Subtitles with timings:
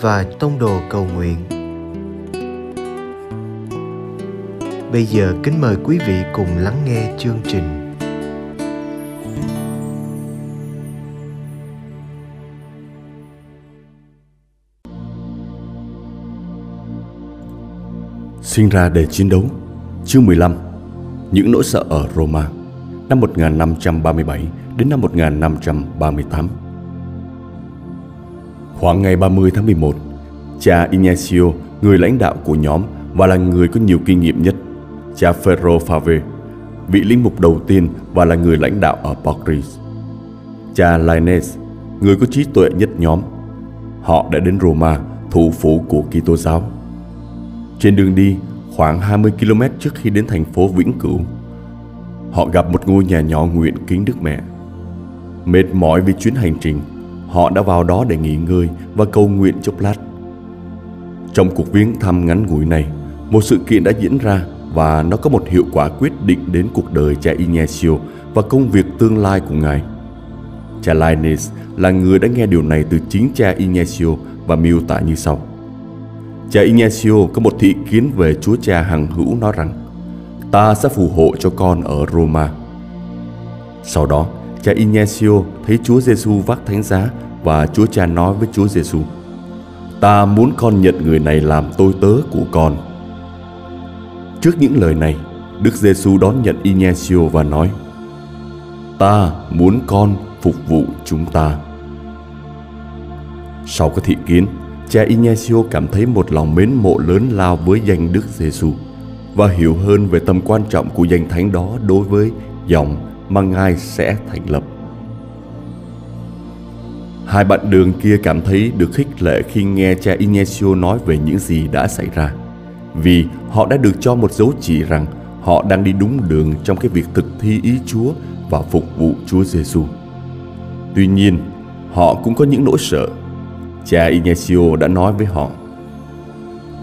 [0.00, 1.36] và Tông Đồ Cầu Nguyện.
[4.92, 7.82] Bây giờ kính mời quý vị cùng lắng nghe chương trình.
[18.42, 19.42] Sinh ra để chiến đấu,
[20.04, 20.54] Chương 15
[21.32, 22.48] Những nỗi sợ ở Roma,
[23.08, 26.65] Năm 1537 đến năm 1538
[28.80, 29.96] Khoảng ngày 30 tháng 11
[30.60, 31.42] Cha Ignacio,
[31.82, 32.82] người lãnh đạo của nhóm
[33.14, 34.54] và là người có nhiều kinh nghiệm nhất
[35.16, 36.20] Cha Ferro Fave,
[36.88, 39.78] vị linh mục đầu tiên và là người lãnh đạo ở Paris
[40.74, 41.58] Cha Lainez,
[42.00, 43.20] người có trí tuệ nhất nhóm
[44.02, 44.98] Họ đã đến Roma,
[45.30, 46.70] thủ phủ của Kitô giáo
[47.78, 48.36] trên đường đi,
[48.76, 51.20] khoảng 20 km trước khi đến thành phố Vĩnh Cửu,
[52.32, 54.40] họ gặp một ngôi nhà nhỏ nguyện kính Đức Mẹ.
[55.44, 56.80] Mệt mỏi vì chuyến hành trình,
[57.28, 59.94] họ đã vào đó để nghỉ ngơi và cầu nguyện chốc lát.
[61.32, 62.86] Trong cuộc viếng thăm ngắn ngủi này,
[63.30, 64.42] một sự kiện đã diễn ra
[64.74, 67.90] và nó có một hiệu quả quyết định đến cuộc đời cha Ignacio
[68.34, 69.82] và công việc tương lai của ngài.
[70.82, 74.08] Cha Linus là người đã nghe điều này từ chính cha Ignacio
[74.46, 75.40] và miêu tả như sau.
[76.50, 79.86] Cha Ignacio có một thị kiến về Chúa Cha hằng hữu nói rằng
[80.50, 82.50] Ta sẽ phù hộ cho con ở Roma.
[83.82, 84.26] Sau đó,
[84.66, 87.10] cha Ignacio thấy Chúa Giêsu vác thánh giá
[87.42, 88.98] và Chúa Cha nói với Chúa Giêsu:
[90.00, 92.76] Ta muốn con nhận người này làm tôi tớ của con.
[94.40, 95.16] Trước những lời này,
[95.62, 97.70] Đức Giêsu đón nhận Ignacio và nói:
[98.98, 101.58] Ta muốn con phục vụ chúng ta.
[103.66, 104.46] Sau cái thị kiến,
[104.88, 108.72] cha Ignacio cảm thấy một lòng mến mộ lớn lao với danh Đức Giêsu
[109.34, 112.30] và hiểu hơn về tầm quan trọng của danh thánh đó đối với
[112.66, 114.62] dòng mà Ngài sẽ thành lập.
[117.26, 121.18] Hai bạn đường kia cảm thấy được khích lệ khi nghe cha Inesio nói về
[121.18, 122.32] những gì đã xảy ra,
[122.94, 125.06] vì họ đã được cho một dấu chỉ rằng
[125.42, 128.12] họ đang đi đúng đường trong cái việc thực thi ý Chúa
[128.50, 129.84] và phục vụ Chúa Giêsu.
[130.94, 131.38] Tuy nhiên,
[131.96, 133.06] họ cũng có những nỗi sợ
[133.84, 135.50] Cha Inesio đã nói với họ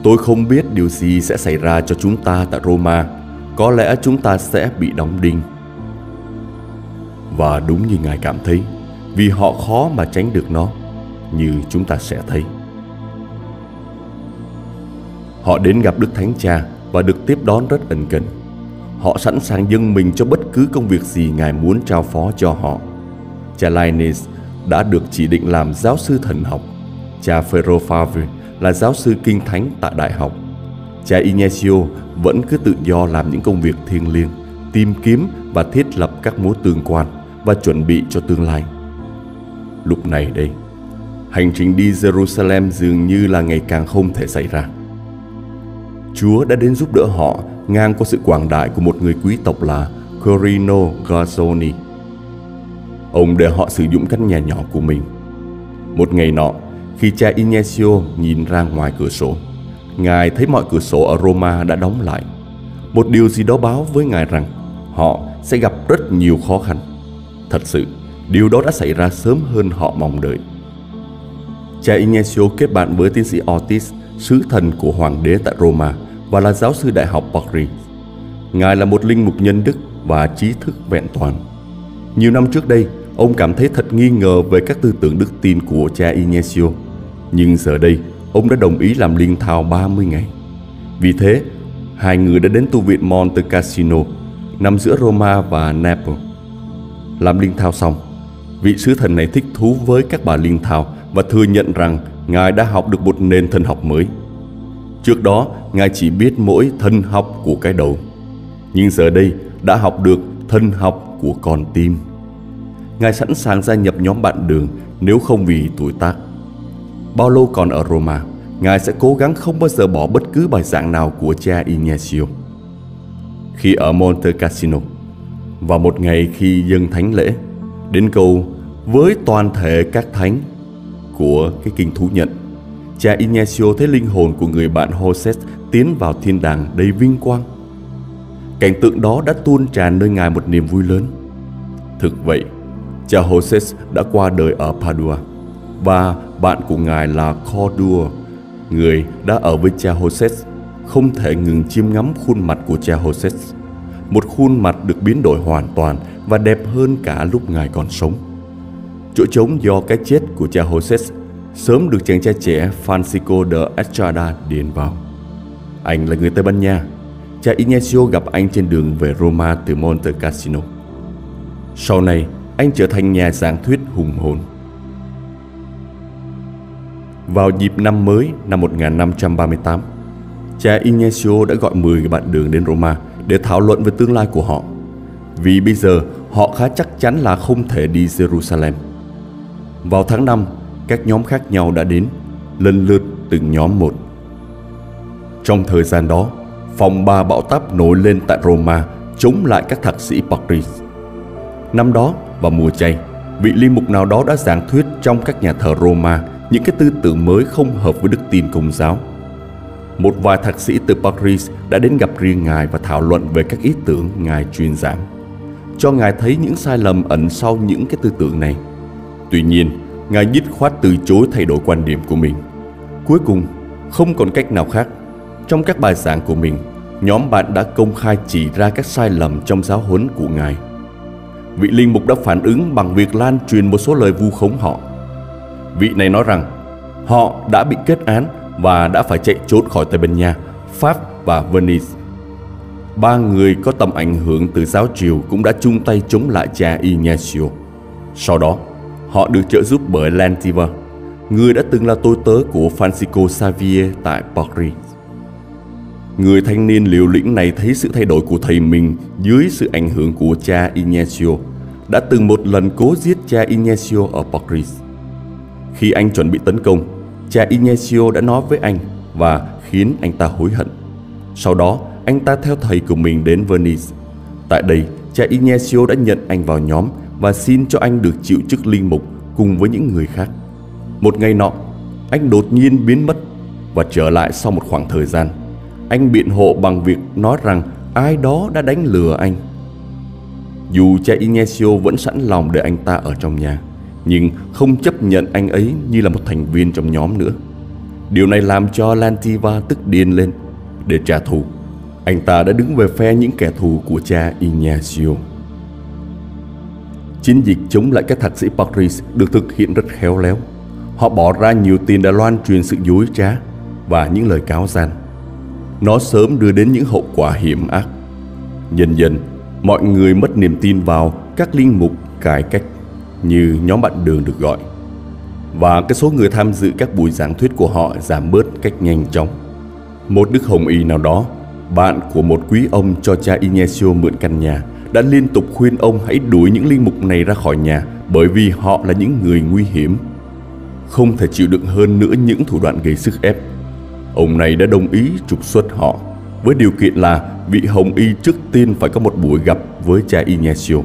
[0.03, 3.05] Tôi không biết điều gì sẽ xảy ra cho chúng ta tại Roma
[3.55, 5.41] Có lẽ chúng ta sẽ bị đóng đinh
[7.37, 8.61] và đúng như Ngài cảm thấy
[9.15, 10.67] Vì họ khó mà tránh được nó
[11.31, 12.43] Như chúng ta sẽ thấy.
[15.43, 18.23] Họ đến gặp Đức Thánh Cha Và được tiếp đón rất ân cần.
[18.99, 22.31] Họ sẵn sàng dâng mình cho bất cứ công việc gì Ngài muốn trao phó
[22.37, 22.79] cho họ.
[23.57, 24.27] Cha Linus
[24.67, 26.61] đã được chỉ định làm giáo sư thần học.
[27.21, 28.25] Cha Ferro Favre
[28.59, 30.35] là giáo sư kinh thánh tại đại học.
[31.05, 31.73] Cha Ignacio
[32.15, 34.29] vẫn cứ tự do làm những công việc thiêng liêng,
[34.73, 38.63] tìm kiếm và thiết lập các mối tương quan và chuẩn bị cho tương lai.
[39.85, 40.49] Lúc này đây,
[41.29, 44.67] hành trình đi Jerusalem dường như là ngày càng không thể xảy ra.
[46.13, 49.37] Chúa đã đến giúp đỡ họ ngang qua sự quảng đại của một người quý
[49.43, 49.89] tộc là
[50.25, 51.71] Corino Garzoni.
[53.11, 55.01] Ông để họ sử dụng căn nhà nhỏ của mình.
[55.95, 56.51] Một ngày nọ,
[56.97, 59.35] khi cha Ignacio nhìn ra ngoài cửa sổ,
[59.97, 62.23] Ngài thấy mọi cửa sổ ở Roma đã đóng lại.
[62.93, 64.45] Một điều gì đó báo với Ngài rằng
[64.93, 66.77] họ sẽ gặp rất nhiều khó khăn.
[67.53, 67.85] Thật sự,
[68.29, 70.37] điều đó đã xảy ra sớm hơn họ mong đợi.
[71.81, 75.93] Cha Ignacio kết bạn với tiến sĩ Ortiz, sứ thần của hoàng đế tại Roma
[76.29, 77.69] và là giáo sư đại học Paris.
[78.53, 79.75] Ngài là một linh mục nhân đức
[80.05, 81.33] và trí thức vẹn toàn.
[82.15, 85.31] Nhiều năm trước đây, ông cảm thấy thật nghi ngờ về các tư tưởng đức
[85.41, 86.67] tin của cha Ignacio
[87.31, 87.99] nhưng giờ đây,
[88.33, 90.25] ông đã đồng ý làm liên thao 30 ngày.
[90.99, 91.41] Vì thế,
[91.95, 93.97] hai người đã đến tu viện Monte Cassino,
[94.59, 96.32] nằm giữa Roma và Naples.
[97.19, 97.95] Làm liên thao xong,
[98.61, 101.99] vị sứ thần này thích thú với các bà liên thao và thừa nhận rằng
[102.27, 104.07] Ngài đã học được một nền thần học mới.
[105.03, 107.97] Trước đó, Ngài chỉ biết mỗi thân học của cái đầu.
[108.73, 111.97] Nhưng giờ đây đã học được thân học của con tim.
[112.99, 114.67] Ngài sẵn sàng gia nhập nhóm bạn đường
[115.01, 116.15] nếu không vì tuổi tác
[117.15, 118.23] Bao lâu còn ở Roma,
[118.59, 121.63] Ngài sẽ cố gắng không bao giờ bỏ bất cứ bài giảng nào của cha
[121.65, 122.25] Ignacio.
[123.55, 124.77] Khi ở Monte Cassino,
[125.67, 127.33] vào một ngày khi dân thánh lễ,
[127.91, 128.45] đến câu
[128.85, 130.39] với toàn thể các thánh
[131.17, 132.29] của cái kinh thú nhận,
[132.97, 135.33] cha Ignacio thấy linh hồn của người bạn Jose
[135.71, 137.43] tiến vào thiên đàng đầy vinh quang.
[138.59, 141.03] Cảnh tượng đó đã tuôn tràn nơi ngài một niềm vui lớn.
[141.99, 142.43] Thực vậy,
[143.07, 145.17] cha Jose đã qua đời ở Padua
[145.83, 148.09] và bạn của ngài là Cordua,
[148.69, 150.29] người đã ở với cha Jose,
[150.85, 153.29] không thể ngừng chiêm ngắm khuôn mặt của cha Jose.
[154.09, 155.97] Một khuôn mặt được biến đổi hoàn toàn
[156.27, 158.13] và đẹp hơn cả lúc ngài còn sống.
[159.15, 161.13] Chỗ trống do cái chết của cha Jose
[161.55, 164.97] sớm được chàng trai trẻ Francisco de Estrada điền vào.
[165.83, 166.83] Anh là người Tây Ban Nha.
[167.41, 170.59] Cha Ignacio gặp anh trên đường về Roma từ Monte Cassino.
[171.75, 172.27] Sau này,
[172.57, 174.39] anh trở thành nhà giảng thuyết hùng hồn.
[177.27, 179.81] Vào dịp năm mới năm 1538,
[180.59, 182.97] cha Ignacio đã gọi 10 bạn đường đến Roma
[183.27, 184.61] để thảo luận về tương lai của họ.
[185.37, 188.71] Vì bây giờ họ khá chắc chắn là không thể đi Jerusalem.
[189.83, 190.45] Vào tháng 5,
[190.87, 192.05] các nhóm khác nhau đã đến,
[192.59, 193.93] lần lượt từng nhóm một.
[195.43, 196.29] Trong thời gian đó,
[196.77, 198.85] phòng ba bão táp nổi lên tại Roma
[199.17, 200.81] chống lại các thạc sĩ Paris.
[201.73, 202.97] Năm đó, vào mùa chay,
[203.41, 206.75] vị linh mục nào đó đã giảng thuyết trong các nhà thờ Roma những cái
[206.79, 208.97] tư tưởng mới không hợp với đức tin công giáo.
[209.97, 213.43] Một vài thạc sĩ từ Paris đã đến gặp riêng Ngài và thảo luận về
[213.43, 214.97] các ý tưởng Ngài truyền giảng.
[215.77, 218.55] Cho Ngài thấy những sai lầm ẩn sau những cái tư tưởng này.
[219.31, 219.79] Tuy nhiên,
[220.09, 222.35] Ngài dứt khoát từ chối thay đổi quan điểm của mình.
[223.05, 223.43] Cuối cùng,
[223.91, 224.87] không còn cách nào khác.
[225.47, 226.57] Trong các bài giảng của mình,
[227.01, 230.57] nhóm bạn đã công khai chỉ ra các sai lầm trong giáo huấn của Ngài.
[231.57, 234.57] Vị linh mục đã phản ứng bằng việc lan truyền một số lời vu khống
[234.57, 234.79] họ.
[235.79, 236.51] Vị này nói rằng
[237.07, 238.25] họ đã bị kết án
[238.59, 240.35] và đã phải chạy trốn khỏi Tây Ban Nha,
[240.73, 241.85] Pháp và Venice.
[242.95, 246.47] Ba người có tầm ảnh hưởng từ giáo triều cũng đã chung tay chống lại
[246.53, 247.43] cha Ignacio.
[248.15, 248.57] Sau đó,
[249.13, 250.67] Họ được trợ giúp bởi Lantiva,
[251.29, 254.73] người đã từng là tôi tớ của Francisco Xavier tại Paris.
[256.17, 259.69] Người thanh niên liều lĩnh này thấy sự thay đổi của thầy mình dưới sự
[259.73, 261.27] ảnh hưởng của cha Ignacio,
[261.87, 264.73] đã từng một lần cố giết cha Ignacio ở Paris.
[265.75, 266.92] Khi anh chuẩn bị tấn công,
[267.33, 268.77] cha Inesio đã nói với anh
[269.13, 270.67] và khiến anh ta hối hận.
[271.35, 273.81] Sau đó, anh ta theo thầy của mình đến Venice.
[274.49, 276.89] Tại đây, cha Inesio đã nhận anh vào nhóm
[277.19, 279.03] và xin cho anh được chịu chức linh mục
[279.37, 280.29] cùng với những người khác.
[280.99, 281.51] Một ngày nọ,
[282.11, 283.17] anh đột nhiên biến mất
[283.73, 285.29] và trở lại sau một khoảng thời gian.
[285.89, 287.61] Anh biện hộ bằng việc nói rằng
[287.93, 289.35] ai đó đã đánh lừa anh.
[290.71, 293.61] Dù cha Inesio vẫn sẵn lòng để anh ta ở trong nhà,
[294.05, 297.31] nhưng không chấp nhận anh ấy như là một thành viên trong nhóm nữa.
[298.09, 300.31] Điều này làm cho Lantiva tức điên lên.
[300.87, 301.43] Để trả thù,
[302.05, 305.09] anh ta đã đứng về phe những kẻ thù của cha Ignacio.
[307.21, 310.37] Chiến dịch chống lại các thạc sĩ Paris được thực hiện rất khéo léo.
[310.97, 313.37] Họ bỏ ra nhiều tiền để loan truyền sự dối trá
[313.89, 314.89] và những lời cáo gian.
[315.81, 317.87] Nó sớm đưa đến những hậu quả hiểm ác.
[318.75, 319.17] Dần dần,
[319.61, 321.91] mọi người mất niềm tin vào các linh mục
[322.21, 322.63] cải cách
[323.23, 324.57] như nhóm bạn đường được gọi.
[325.59, 328.73] Và cái số người tham dự các buổi giảng thuyết của họ giảm bớt cách
[328.79, 329.27] nhanh chóng.
[330.07, 331.25] Một đức hồng y nào đó,
[331.75, 334.61] bạn của một quý ông cho cha Ignacio mượn căn nhà
[334.91, 338.27] đã liên tục khuyên ông hãy đuổi những linh mục này ra khỏi nhà bởi
[338.27, 339.97] vì họ là những người nguy hiểm.
[340.89, 343.37] Không thể chịu đựng hơn nữa những thủ đoạn gây sức ép.
[344.15, 345.99] Ông này đã đồng ý trục xuất họ
[346.43, 350.01] với điều kiện là vị Hồng Y trước tiên phải có một buổi gặp với
[350.07, 350.77] cha Ignacio.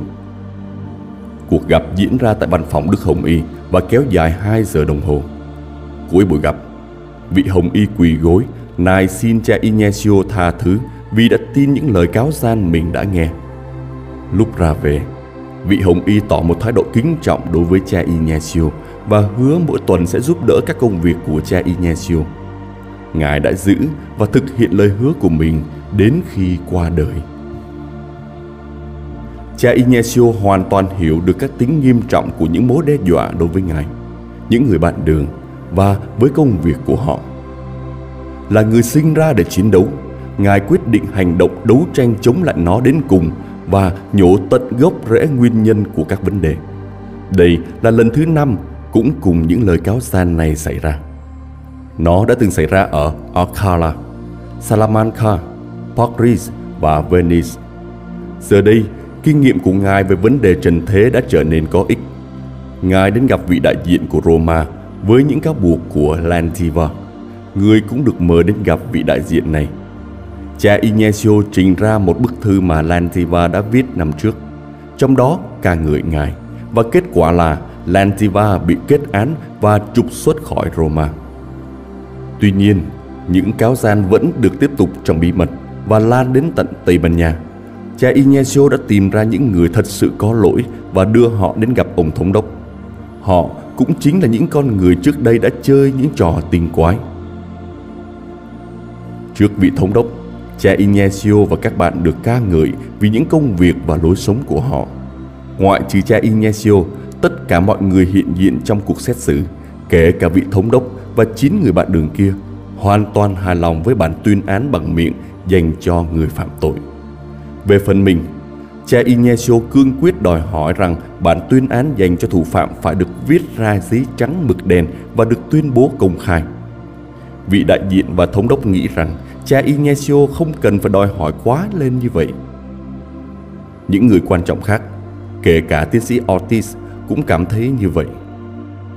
[1.50, 3.40] Cuộc gặp diễn ra tại văn phòng Đức Hồng Y
[3.71, 5.23] và kéo dài 2 giờ đồng hồ.
[6.11, 6.57] Cuối buổi gặp,
[7.31, 8.45] vị Hồng Y quỳ gối,
[8.78, 10.78] nài xin cha Ignacio tha thứ
[11.12, 13.28] vì đã tin những lời cáo gian mình đã nghe.
[14.33, 15.00] Lúc ra về,
[15.67, 18.62] vị Hồng Y tỏ một thái độ kính trọng đối với cha Ignacio
[19.09, 22.19] và hứa mỗi tuần sẽ giúp đỡ các công việc của cha Ignacio.
[23.14, 23.76] Ngài đã giữ
[24.19, 25.62] và thực hiện lời hứa của mình
[25.97, 27.14] đến khi qua đời.
[29.59, 33.31] Cha Ignacio hoàn toàn hiểu được các tính nghiêm trọng của những mối đe dọa
[33.38, 33.87] đối với Ngài,
[34.50, 35.27] những người bạn đường
[35.71, 37.19] và với công việc của họ.
[38.50, 39.88] Là người sinh ra để chiến đấu,
[40.38, 43.31] Ngài quyết định hành động đấu tranh chống lại nó đến cùng
[43.71, 46.57] và nhổ tận gốc rễ nguyên nhân của các vấn đề.
[47.37, 48.57] Đây là lần thứ năm
[48.93, 50.99] cũng cùng những lời cáo gian này xảy ra.
[51.99, 53.95] Nó đã từng xảy ra ở Alcala,
[54.61, 55.38] Salamanca,
[55.97, 56.50] Paris
[56.81, 57.49] và Venice.
[58.41, 58.85] Giờ đây,
[59.22, 61.98] kinh nghiệm của Ngài về vấn đề trần thế đã trở nên có ích.
[62.82, 64.66] Ngài đến gặp vị đại diện của Roma
[65.06, 66.88] với những cáo buộc của Lantiva.
[67.54, 69.68] Người cũng được mời đến gặp vị đại diện này
[70.58, 74.37] cha Ignacio trình ra một bức thư mà Lantiva đã viết năm trước,
[74.96, 76.32] trong đó ca ngợi ngài,
[76.72, 81.08] và kết quả là Lantiva bị kết án và trục xuất khỏi Roma.
[82.40, 82.80] Tuy nhiên,
[83.28, 85.50] những cáo gian vẫn được tiếp tục trong bí mật
[85.87, 87.37] và lan đến tận Tây Ban Nha.
[87.99, 91.75] Cha Ignacio đã tìm ra những người thật sự có lỗi và đưa họ đến
[91.75, 92.45] gặp ông thống đốc.
[93.21, 96.97] Họ cũng chính là những con người trước đây đã chơi những trò tinh quái.
[99.35, 100.07] Trước vị thống đốc,
[100.59, 104.38] cha Ignacio và các bạn được ca ngợi vì những công việc và lối sống
[104.47, 104.87] của họ.
[105.59, 106.75] Ngoại trừ cha Ignacio,
[107.21, 109.40] tất cả mọi người hiện diện trong cuộc xét xử,
[109.88, 110.83] kể cả vị thống đốc
[111.17, 112.35] và chín người bạn đường kia,
[112.76, 115.12] hoàn toàn hài lòng với bản tuyên án bằng miệng
[115.49, 116.75] dành cho người phạm tội.
[117.65, 118.25] Về phần mình,
[118.87, 122.95] cha Ignacio cương quyết đòi hỏi rằng bản tuyên án dành cho thủ phạm phải
[122.95, 124.87] được viết ra giấy trắng mực đen
[125.17, 126.43] và được tuyên bố công khai.
[127.47, 131.33] Vị đại diện và thống đốc nghĩ rằng cha Ignacio không cần phải đòi hỏi
[131.45, 132.29] quá lên như vậy.
[133.88, 134.83] Những người quan trọng khác,
[135.43, 136.77] kể cả tiến sĩ Ortiz
[137.09, 138.07] cũng cảm thấy như vậy.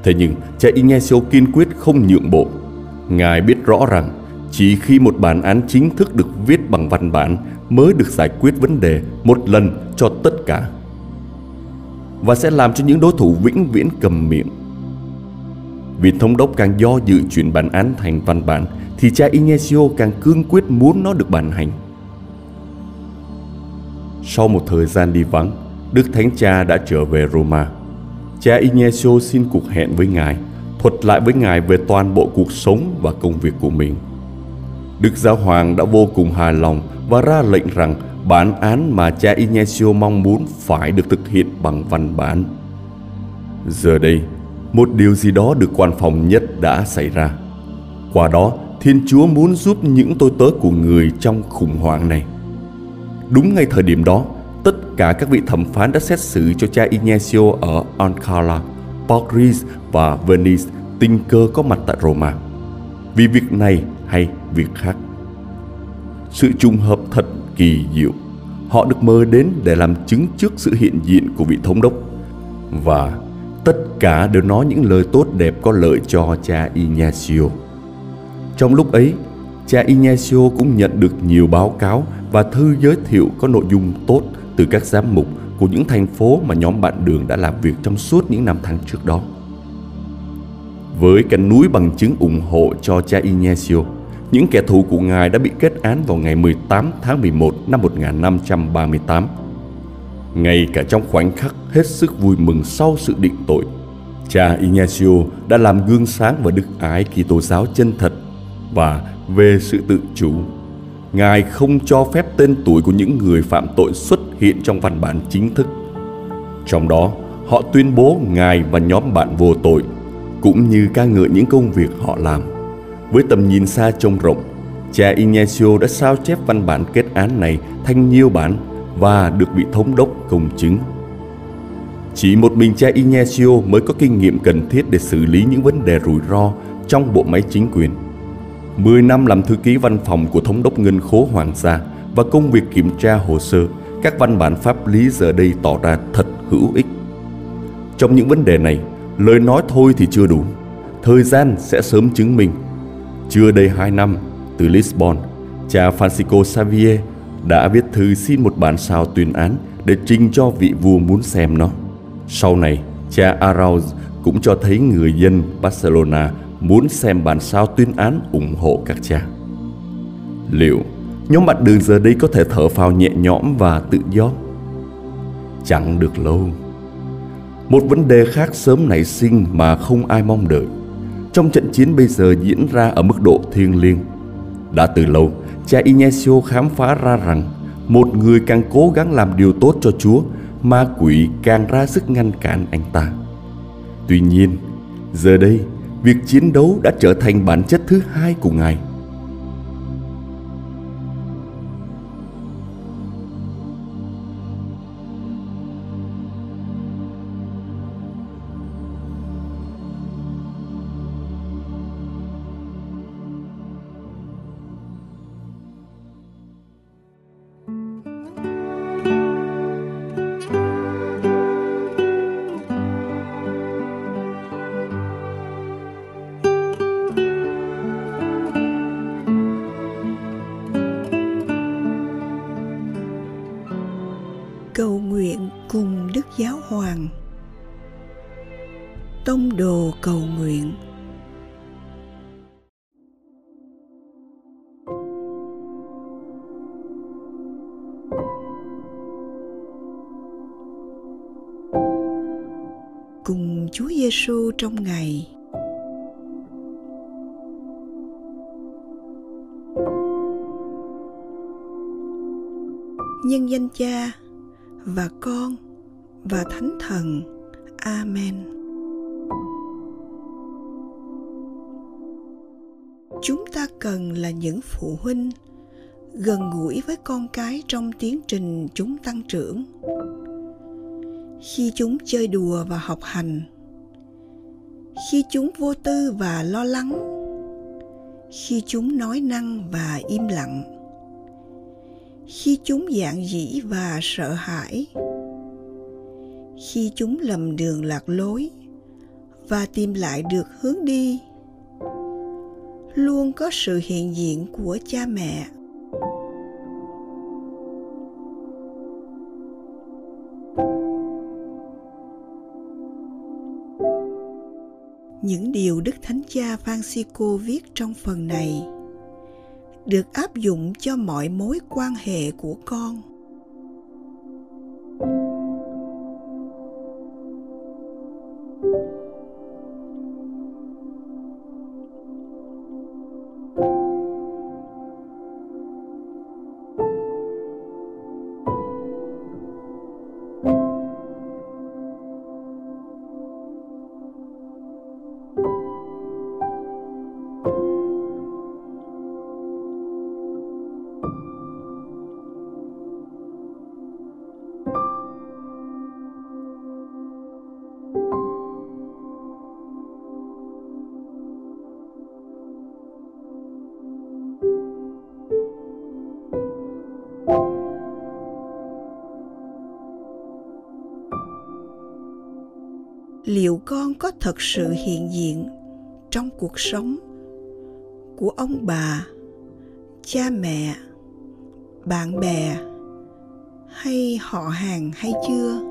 [0.03, 2.47] Thế nhưng cha Ignacio kiên quyết không nhượng bộ.
[3.09, 4.09] Ngài biết rõ rằng
[4.51, 7.37] chỉ khi một bản án chính thức được viết bằng văn bản
[7.71, 10.69] mới được giải quyết vấn đề một lần cho tất cả
[12.21, 14.47] và sẽ làm cho những đối thủ vĩnh viễn cầm miệng.
[15.99, 18.65] Vì thống đốc càng do dự chuyển bản án thành văn bản
[18.97, 21.71] thì cha Ignacio càng cương quyết muốn nó được bàn hành.
[24.23, 25.51] Sau một thời gian đi vắng,
[25.91, 27.69] Đức Thánh Cha đã trở về Roma.
[28.39, 30.37] Cha Ignacio xin cuộc hẹn với Ngài,
[30.79, 33.95] thuật lại với Ngài về toàn bộ cuộc sống và công việc của mình.
[35.01, 37.95] Đức Giáo Hoàng đã vô cùng hài lòng và ra lệnh rằng
[38.27, 42.43] bản án mà cha Ignacio mong muốn phải được thực hiện bằng văn bản.
[43.67, 44.21] Giờ đây,
[44.73, 47.33] một điều gì đó được quan phòng nhất đã xảy ra.
[48.13, 52.23] Qua đó, Thiên Chúa muốn giúp những tôi tớ của người trong khủng hoảng này.
[53.29, 54.25] Đúng ngay thời điểm đó,
[54.63, 58.61] tất cả các vị thẩm phán đã xét xử cho cha Ignacio ở Ankara,
[59.07, 60.63] Paris và Venice
[60.99, 62.33] tình cờ có mặt tại Roma.
[63.15, 64.95] Vì việc này hay việc khác.
[66.31, 68.11] Sự trùng hợp thật kỳ diệu.
[68.69, 71.93] Họ được mời đến để làm chứng trước sự hiện diện của vị thống đốc.
[72.83, 73.17] Và
[73.65, 77.49] tất cả đều nói những lời tốt đẹp có lợi cho cha Ignacio.
[78.57, 79.13] Trong lúc ấy,
[79.67, 83.93] cha Ignacio cũng nhận được nhiều báo cáo và thư giới thiệu có nội dung
[84.07, 84.21] tốt
[84.55, 85.25] từ các giám mục
[85.59, 88.57] của những thành phố mà nhóm bạn đường đã làm việc trong suốt những năm
[88.63, 89.21] tháng trước đó.
[90.99, 93.77] Với cả núi bằng chứng ủng hộ cho cha Ignacio,
[94.31, 97.81] những kẻ thù của Ngài đã bị kết án vào ngày 18 tháng 11 năm
[97.81, 99.27] 1538.
[100.35, 103.65] Ngay cả trong khoảnh khắc hết sức vui mừng sau sự định tội,
[104.29, 105.09] cha Ignacio
[105.47, 108.13] đã làm gương sáng và đức ái Kitô giáo chân thật
[108.73, 110.33] và về sự tự chủ.
[111.13, 115.01] Ngài không cho phép tên tuổi của những người phạm tội xuất hiện trong văn
[115.01, 115.67] bản chính thức.
[116.65, 117.11] Trong đó,
[117.47, 119.83] họ tuyên bố Ngài và nhóm bạn vô tội,
[120.41, 122.50] cũng như ca ngợi những công việc họ làm.
[123.11, 124.43] Với tầm nhìn xa trông rộng,
[124.91, 128.57] cha Ignacio đã sao chép văn bản kết án này thành nhiều bản
[128.99, 130.77] và được vị thống đốc công chứng.
[132.15, 135.63] Chỉ một mình cha Ignacio mới có kinh nghiệm cần thiết để xử lý những
[135.63, 136.51] vấn đề rủi ro
[136.87, 137.91] trong bộ máy chính quyền.
[138.77, 141.79] 10 năm làm thư ký văn phòng của thống đốc ngân khố hoàng gia
[142.15, 143.57] và công việc kiểm tra hồ sơ,
[144.03, 146.85] các văn bản pháp lý giờ đây tỏ ra thật hữu ích.
[147.97, 148.79] Trong những vấn đề này,
[149.17, 150.43] lời nói thôi thì chưa đủ.
[151.03, 152.51] Thời gian sẽ sớm chứng minh.
[153.31, 154.17] Chưa đầy 2 năm,
[154.57, 155.17] từ Lisbon,
[155.69, 156.99] cha Francisco Xavier
[157.47, 161.23] đã viết thư xin một bản sao tuyên án để trình cho vị vua muốn
[161.23, 161.69] xem nó.
[162.27, 163.81] Sau này, cha Arauz
[164.23, 168.97] cũng cho thấy người dân Barcelona muốn xem bản sao tuyên án ủng hộ các
[169.01, 169.25] cha.
[170.51, 170.79] Liệu
[171.29, 174.31] nhóm bạn đường giờ đây có thể thở phào nhẹ nhõm và tự do?
[175.65, 176.49] Chẳng được lâu.
[177.69, 180.65] Một vấn đề khác sớm nảy sinh mà không ai mong đợi.
[181.33, 183.97] Trong trận chiến bây giờ diễn ra ở mức độ thiêng liêng.
[184.71, 185.31] Đã từ lâu,
[185.65, 187.49] cha Ignacio khám phá ra rằng
[187.87, 190.21] một người càng cố gắng làm điều tốt cho Chúa,
[190.61, 193.11] ma quỷ càng ra sức ngăn cản anh ta.
[194.07, 194.57] Tuy nhiên,
[195.13, 195.59] giờ đây
[196.03, 198.77] việc chiến đấu đã trở thành bản chất thứ hai của ngài
[254.11, 255.27] Giêsu trong ngày.
[263.25, 264.11] Nhân danh Cha
[264.85, 265.55] và Con
[266.23, 267.21] và Thánh Thần.
[267.77, 268.35] Amen.
[273.21, 275.29] Chúng ta cần là những phụ huynh
[276.13, 279.63] gần gũi với con cái trong tiến trình chúng tăng trưởng
[281.41, 283.41] khi chúng chơi đùa và học hành
[285.09, 286.91] khi chúng vô tư và lo lắng,
[288.31, 290.63] khi chúng nói năng và im lặng,
[292.27, 294.85] khi chúng giản dĩ và sợ hãi,
[296.71, 298.49] khi chúng lầm đường lạc lối
[299.47, 301.19] và tìm lại được hướng đi,
[302.93, 305.47] luôn có sự hiện diện của cha mẹ.
[315.31, 318.61] Những điều Đức Thánh Cha Francisco viết trong phần này
[319.85, 323.01] được áp dụng cho mọi mối quan hệ của con.
[373.31, 375.49] Liệu con có thật sự hiện diện
[376.09, 376.95] trong cuộc sống
[378.17, 379.07] của ông bà,
[380.05, 380.75] cha mẹ,
[381.85, 382.57] bạn bè
[383.67, 385.70] hay họ hàng hay chưa?